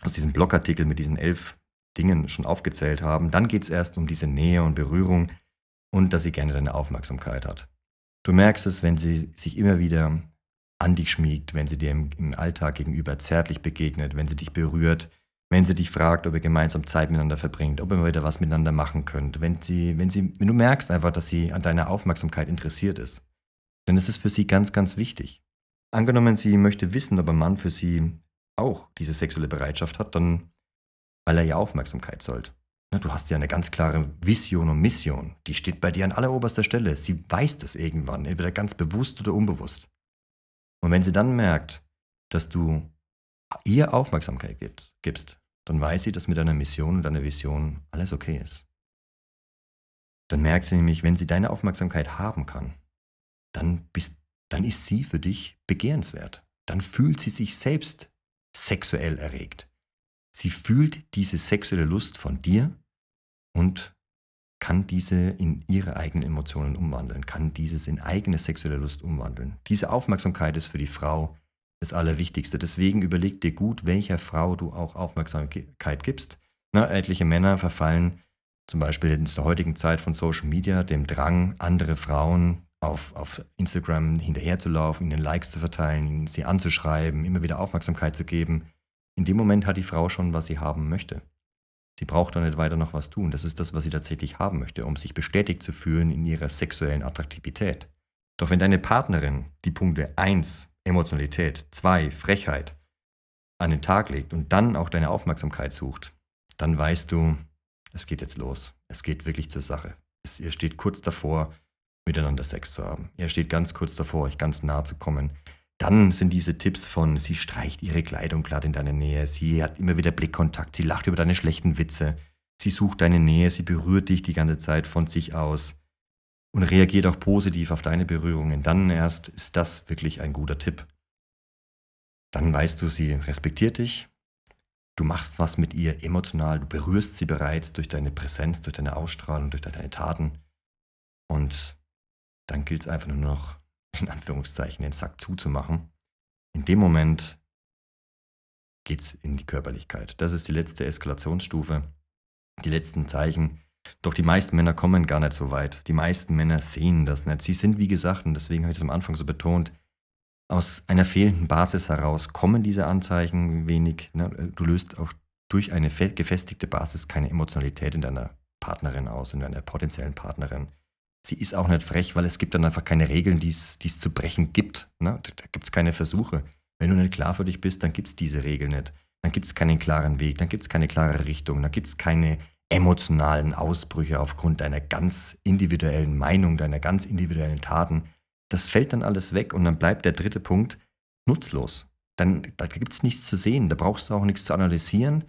[0.00, 1.56] aus diesem Blogartikel mit diesen elf
[1.98, 3.30] Dingen schon aufgezählt haben.
[3.30, 5.30] Dann geht es erst um diese Nähe und Berührung
[5.90, 7.68] und dass sie gerne deine Aufmerksamkeit hat.
[8.24, 10.22] Du merkst es, wenn sie sich immer wieder
[10.78, 14.52] an dich schmiegt, wenn sie dir im, im Alltag gegenüber zärtlich begegnet, wenn sie dich
[14.52, 15.10] berührt,
[15.50, 18.40] wenn sie dich fragt, ob ihr gemeinsam Zeit miteinander verbringt, ob ihr mal wieder was
[18.40, 21.90] miteinander machen könnt, wenn sie, wenn sie, wenn du merkst einfach, dass sie an deiner
[21.90, 23.22] Aufmerksamkeit interessiert ist.
[23.86, 25.42] Denn es ist für sie ganz, ganz wichtig.
[25.90, 28.18] Angenommen, sie möchte wissen, ob ein Mann für sie
[28.56, 30.50] auch diese sexuelle Bereitschaft hat, dann,
[31.24, 32.54] weil er ihr Aufmerksamkeit sollt.
[33.00, 35.34] Du hast ja eine ganz klare Vision und Mission.
[35.46, 36.96] Die steht bei dir an alleroberster Stelle.
[36.98, 39.88] Sie weiß das irgendwann, entweder ganz bewusst oder unbewusst.
[40.82, 41.82] Und wenn sie dann merkt,
[42.30, 42.90] dass du
[43.64, 44.58] ihr Aufmerksamkeit
[45.02, 48.66] gibst, dann weiß sie, dass mit deiner Mission und deiner Vision alles okay ist.
[50.28, 52.74] Dann merkt sie nämlich, wenn sie deine Aufmerksamkeit haben kann,
[53.54, 56.44] dann, bist, dann ist sie für dich begehrenswert.
[56.66, 58.10] Dann fühlt sie sich selbst
[58.54, 59.68] sexuell erregt.
[60.34, 62.74] Sie fühlt diese sexuelle Lust von dir
[63.56, 63.94] und
[64.60, 69.58] kann diese in ihre eigenen Emotionen umwandeln, kann dieses in eigene sexuelle Lust umwandeln.
[69.66, 71.36] Diese Aufmerksamkeit ist für die Frau
[71.80, 72.58] das Allerwichtigste.
[72.58, 76.38] Deswegen überleg dir gut, welcher Frau du auch Aufmerksamkeit gibst.
[76.72, 78.20] Na, etliche Männer verfallen
[78.68, 83.44] zum Beispiel in der heutigen Zeit von Social Media dem Drang, andere Frauen auf, auf
[83.56, 88.71] Instagram hinterherzulaufen, ihnen Likes zu verteilen, sie anzuschreiben, immer wieder Aufmerksamkeit zu geben.
[89.16, 91.22] In dem Moment hat die Frau schon, was sie haben möchte.
[91.98, 93.30] Sie braucht dann nicht weiter noch was tun.
[93.30, 96.48] Das ist das, was sie tatsächlich haben möchte, um sich bestätigt zu fühlen in ihrer
[96.48, 97.88] sexuellen Attraktivität.
[98.38, 102.76] Doch wenn deine Partnerin die Punkte 1, Emotionalität, 2, Frechheit,
[103.58, 106.12] an den Tag legt und dann auch deine Aufmerksamkeit sucht,
[106.56, 107.36] dann weißt du,
[107.92, 108.74] es geht jetzt los.
[108.88, 109.94] Es geht wirklich zur Sache.
[110.24, 111.54] Es, ihr steht kurz davor,
[112.06, 113.10] miteinander Sex zu haben.
[113.16, 115.30] Ihr steht ganz kurz davor, euch ganz nah zu kommen.
[115.82, 119.80] Dann sind diese Tipps von, sie streicht ihre Kleidung glatt in deiner Nähe, sie hat
[119.80, 122.16] immer wieder Blickkontakt, sie lacht über deine schlechten Witze,
[122.60, 125.74] sie sucht deine Nähe, sie berührt dich die ganze Zeit von sich aus
[126.54, 128.62] und reagiert auch positiv auf deine Berührungen.
[128.62, 130.86] Dann erst ist das wirklich ein guter Tipp.
[132.32, 134.08] Dann weißt du, sie respektiert dich,
[134.94, 138.94] du machst was mit ihr emotional, du berührst sie bereits durch deine Präsenz, durch deine
[138.94, 140.38] Ausstrahlung, durch deine Taten
[141.28, 141.76] und
[142.46, 143.61] dann gilt es einfach nur noch
[144.00, 145.90] in Anführungszeichen den Sack zuzumachen.
[146.54, 147.38] In dem Moment
[148.84, 150.20] geht es in die Körperlichkeit.
[150.20, 151.82] Das ist die letzte Eskalationsstufe,
[152.64, 153.60] die letzten Zeichen.
[154.00, 155.86] Doch die meisten Männer kommen gar nicht so weit.
[155.88, 157.42] Die meisten Männer sehen das nicht.
[157.42, 159.72] Sie sind, wie gesagt, und deswegen habe ich das am Anfang so betont,
[160.48, 164.10] aus einer fehlenden Basis heraus kommen diese Anzeichen wenig.
[164.12, 164.52] Ne?
[164.54, 165.12] Du löst auch
[165.48, 170.68] durch eine gefestigte Basis keine Emotionalität in deiner Partnerin aus, in deiner potenziellen Partnerin
[171.24, 174.12] sie ist auch nicht frech, weil es gibt dann einfach keine Regeln, die es zu
[174.12, 174.90] brechen gibt.
[174.98, 175.20] Ne?
[175.22, 176.44] Da gibt es keine Versuche.
[176.78, 178.92] Wenn du nicht klar für dich bist, dann gibt es diese Regel nicht.
[179.22, 181.96] Dann gibt es keinen klaren Weg, dann gibt es keine klare Richtung, dann gibt es
[181.96, 182.38] keine
[182.72, 188.08] emotionalen Ausbrüche aufgrund deiner ganz individuellen Meinung, deiner ganz individuellen Taten.
[188.50, 190.78] Das fällt dann alles weg und dann bleibt der dritte Punkt
[191.28, 191.88] nutzlos.
[192.18, 195.24] Dann, da gibt es nichts zu sehen, da brauchst du auch nichts zu analysieren,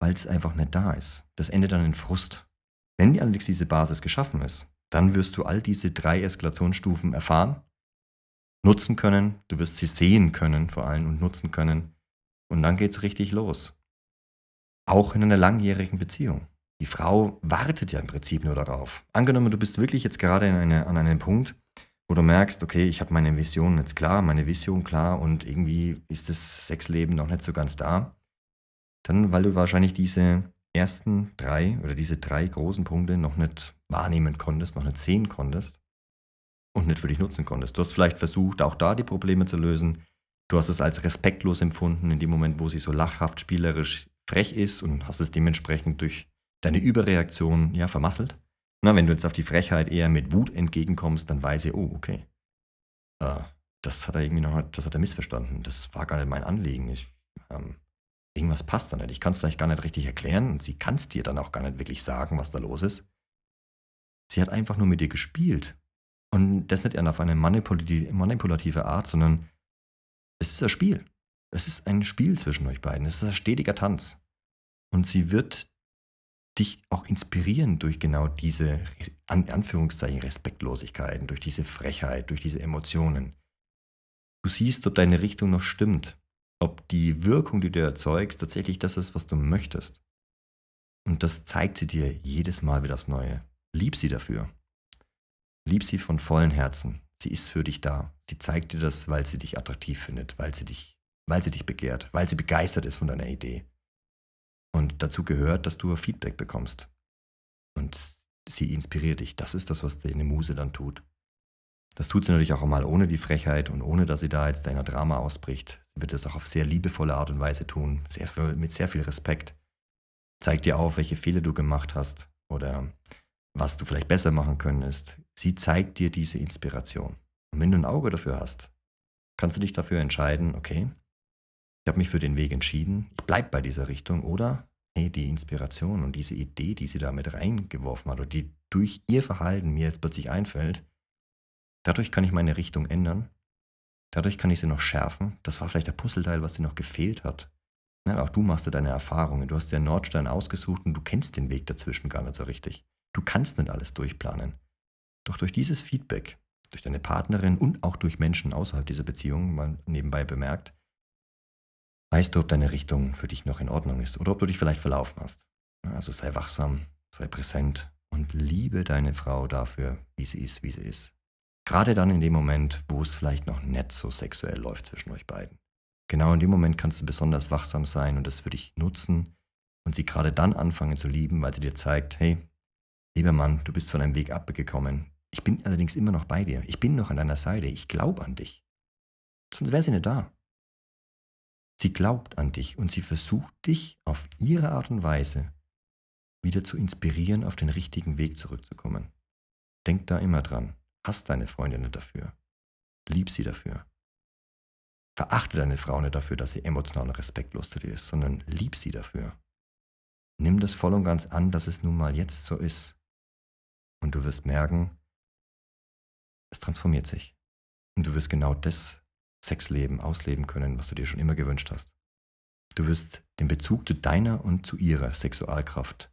[0.00, 1.24] weil es einfach nicht da ist.
[1.36, 2.46] Das endet dann in Frust.
[2.98, 7.62] Wenn allerdings diese Basis geschaffen ist, dann wirst du all diese drei Eskalationsstufen erfahren,
[8.64, 11.94] nutzen können, du wirst sie sehen können vor allem und nutzen können.
[12.48, 13.74] Und dann geht es richtig los.
[14.88, 16.46] Auch in einer langjährigen Beziehung.
[16.80, 19.04] Die Frau wartet ja im Prinzip nur darauf.
[19.12, 21.54] Angenommen, du bist wirklich jetzt gerade eine, an einem Punkt,
[22.08, 26.02] wo du merkst, okay, ich habe meine Vision jetzt klar, meine Vision klar und irgendwie
[26.08, 28.14] ist das Sexleben noch nicht so ganz da.
[29.04, 30.44] Dann, weil du wahrscheinlich diese
[30.76, 35.80] ersten drei oder diese drei großen Punkte noch nicht wahrnehmen konntest, noch nicht sehen konntest
[36.76, 37.76] und nicht für dich nutzen konntest.
[37.76, 40.02] Du hast vielleicht versucht, auch da die Probleme zu lösen.
[40.48, 44.52] Du hast es als respektlos empfunden in dem Moment, wo sie so lachhaft, spielerisch, frech
[44.52, 46.28] ist und hast es dementsprechend durch
[46.62, 48.38] deine Überreaktion ja vermasselt.
[48.84, 51.90] Na, wenn du jetzt auf die Frechheit eher mit Wut entgegenkommst, dann weiß sie, oh,
[51.94, 52.26] okay.
[53.20, 53.40] Äh,
[53.82, 55.62] das hat er irgendwie noch, das hat er missverstanden.
[55.62, 56.88] Das war gar nicht mein Anliegen.
[56.88, 57.08] Ich,
[57.50, 57.76] ähm,
[58.36, 59.10] irgendwas passt da nicht.
[59.10, 61.52] Ich kann es vielleicht gar nicht richtig erklären und sie kann es dir dann auch
[61.52, 63.04] gar nicht wirklich sagen, was da los ist.
[64.30, 65.76] Sie hat einfach nur mit dir gespielt.
[66.32, 69.48] Und das nicht auf eine manipulative Art, sondern
[70.40, 71.04] es ist ein Spiel.
[71.54, 73.06] Es ist ein Spiel zwischen euch beiden.
[73.06, 74.22] Es ist ein stetiger Tanz.
[74.92, 75.68] Und sie wird
[76.58, 78.80] dich auch inspirieren durch genau diese,
[79.26, 83.36] an Anführungszeichen, Respektlosigkeiten, durch diese Frechheit, durch diese Emotionen.
[84.42, 86.18] Du siehst, ob deine Richtung noch stimmt
[86.60, 90.02] ob die Wirkung, die du erzeugst, tatsächlich das ist, was du möchtest.
[91.06, 93.44] Und das zeigt sie dir jedes Mal wieder aufs Neue.
[93.74, 94.50] Lieb sie dafür.
[95.68, 97.02] Lieb sie von vollem Herzen.
[97.22, 98.14] Sie ist für dich da.
[98.28, 101.66] Sie zeigt dir das, weil sie dich attraktiv findet, weil sie dich, weil sie dich
[101.66, 103.64] begehrt, weil sie begeistert ist von deiner Idee.
[104.74, 106.88] Und dazu gehört, dass du Feedback bekommst.
[107.76, 107.98] Und
[108.48, 109.36] sie inspiriert dich.
[109.36, 111.02] Das ist das, was deine Muse dann tut.
[111.96, 114.66] Das tut sie natürlich auch mal ohne die Frechheit und ohne, dass sie da jetzt
[114.66, 115.82] deiner Drama ausbricht.
[115.94, 118.86] Sie wird es auch auf sehr liebevolle Art und Weise tun, sehr viel, mit sehr
[118.86, 119.56] viel Respekt.
[120.42, 122.86] Zeigt dir auf, welche Fehler du gemacht hast oder
[123.54, 125.18] was du vielleicht besser machen könntest.
[125.38, 127.16] Sie zeigt dir diese Inspiration.
[127.54, 128.70] Und wenn du ein Auge dafür hast,
[129.38, 130.90] kannst du dich dafür entscheiden, okay,
[131.84, 135.30] ich habe mich für den Weg entschieden, ich bleibe bei dieser Richtung oder hey, die
[135.30, 139.70] Inspiration und diese Idee, die sie da mit reingeworfen hat oder die durch ihr Verhalten
[139.70, 140.84] mir jetzt plötzlich einfällt,
[141.86, 143.30] dadurch kann ich meine Richtung ändern.
[144.12, 145.38] Dadurch kann ich sie noch schärfen.
[145.42, 147.50] Das war vielleicht der Puzzleteil, was dir noch gefehlt hat.
[148.08, 149.48] Ja, auch du machst dir deine Erfahrungen.
[149.48, 152.44] Du hast dir einen Nordstein ausgesucht und du kennst den Weg dazwischen gar nicht so
[152.44, 152.84] richtig.
[153.12, 154.54] Du kannst nicht alles durchplanen.
[155.24, 156.38] Doch durch dieses Feedback,
[156.70, 160.74] durch deine Partnerin und auch durch Menschen außerhalb dieser Beziehung, mal nebenbei bemerkt,
[162.12, 164.58] weißt du, ob deine Richtung für dich noch in Ordnung ist oder ob du dich
[164.58, 165.44] vielleicht verlaufen hast.
[165.82, 170.82] Also sei wachsam, sei präsent und liebe deine Frau dafür, wie sie ist, wie sie
[170.82, 171.15] ist.
[171.66, 175.26] Gerade dann in dem Moment, wo es vielleicht noch nicht so sexuell läuft zwischen euch
[175.26, 175.58] beiden.
[176.08, 179.36] Genau in dem Moment kannst du besonders wachsam sein und es für dich nutzen
[179.84, 182.38] und sie gerade dann anfangen zu lieben, weil sie dir zeigt, hey,
[183.16, 185.10] lieber Mann, du bist von einem Weg abgekommen.
[185.32, 186.62] Ich bin allerdings immer noch bei dir.
[186.66, 187.66] Ich bin noch an deiner Seite.
[187.66, 188.64] Ich glaube an dich.
[189.52, 190.32] Sonst wäre sie nicht da.
[191.80, 195.52] Sie glaubt an dich und sie versucht dich auf ihre Art und Weise
[196.42, 199.12] wieder zu inspirieren, auf den richtigen Weg zurückzukommen.
[199.86, 200.74] Denk da immer dran.
[201.06, 202.36] Hast deine Freundinnen dafür.
[203.08, 203.86] Lieb sie dafür.
[205.16, 208.74] Verachte deine Frau nicht dafür, dass sie emotional und respektlos zu dir ist, sondern lieb
[208.74, 209.38] sie dafür.
[210.40, 212.98] Nimm das voll und ganz an, dass es nun mal jetzt so ist.
[214.02, 214.98] Und du wirst merken,
[216.52, 217.36] es transformiert sich.
[217.96, 219.00] Und du wirst genau das
[219.44, 221.94] Sexleben ausleben können, was du dir schon immer gewünscht hast.
[222.74, 226.12] Du wirst den Bezug zu deiner und zu ihrer Sexualkraft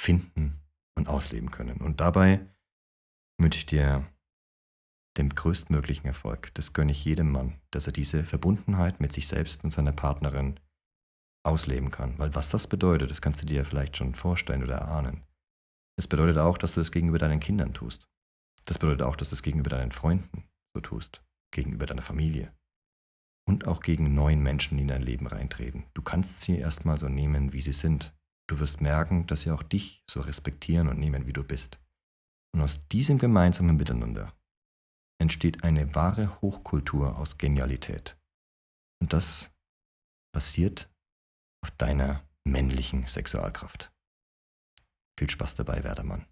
[0.00, 0.62] finden
[0.96, 1.82] und ausleben können.
[1.82, 2.48] Und dabei
[3.38, 4.10] wünsche ich dir
[5.16, 6.52] den größtmöglichen Erfolg.
[6.54, 10.58] Das gönne ich jedem Mann, dass er diese Verbundenheit mit sich selbst und seiner Partnerin
[11.44, 12.18] ausleben kann.
[12.18, 15.22] Weil was das bedeutet, das kannst du dir vielleicht schon vorstellen oder erahnen.
[15.98, 18.08] Es bedeutet auch, dass du das gegenüber deinen Kindern tust.
[18.64, 20.44] Das bedeutet auch, dass du es gegenüber deinen Freunden
[20.74, 21.22] so tust,
[21.52, 22.52] gegenüber deiner Familie
[23.46, 25.84] und auch gegen neuen Menschen, die in dein Leben reintreten.
[25.94, 28.14] Du kannst sie erstmal so nehmen, wie sie sind.
[28.48, 31.80] Du wirst merken, dass sie auch dich so respektieren und nehmen, wie du bist.
[32.54, 34.32] Und aus diesem gemeinsamen Miteinander
[35.22, 38.18] entsteht eine wahre Hochkultur aus Genialität.
[39.00, 39.50] Und das
[40.34, 40.92] basiert
[41.64, 43.92] auf deiner männlichen Sexualkraft.
[45.18, 46.26] Viel Spaß dabei, Werdermann.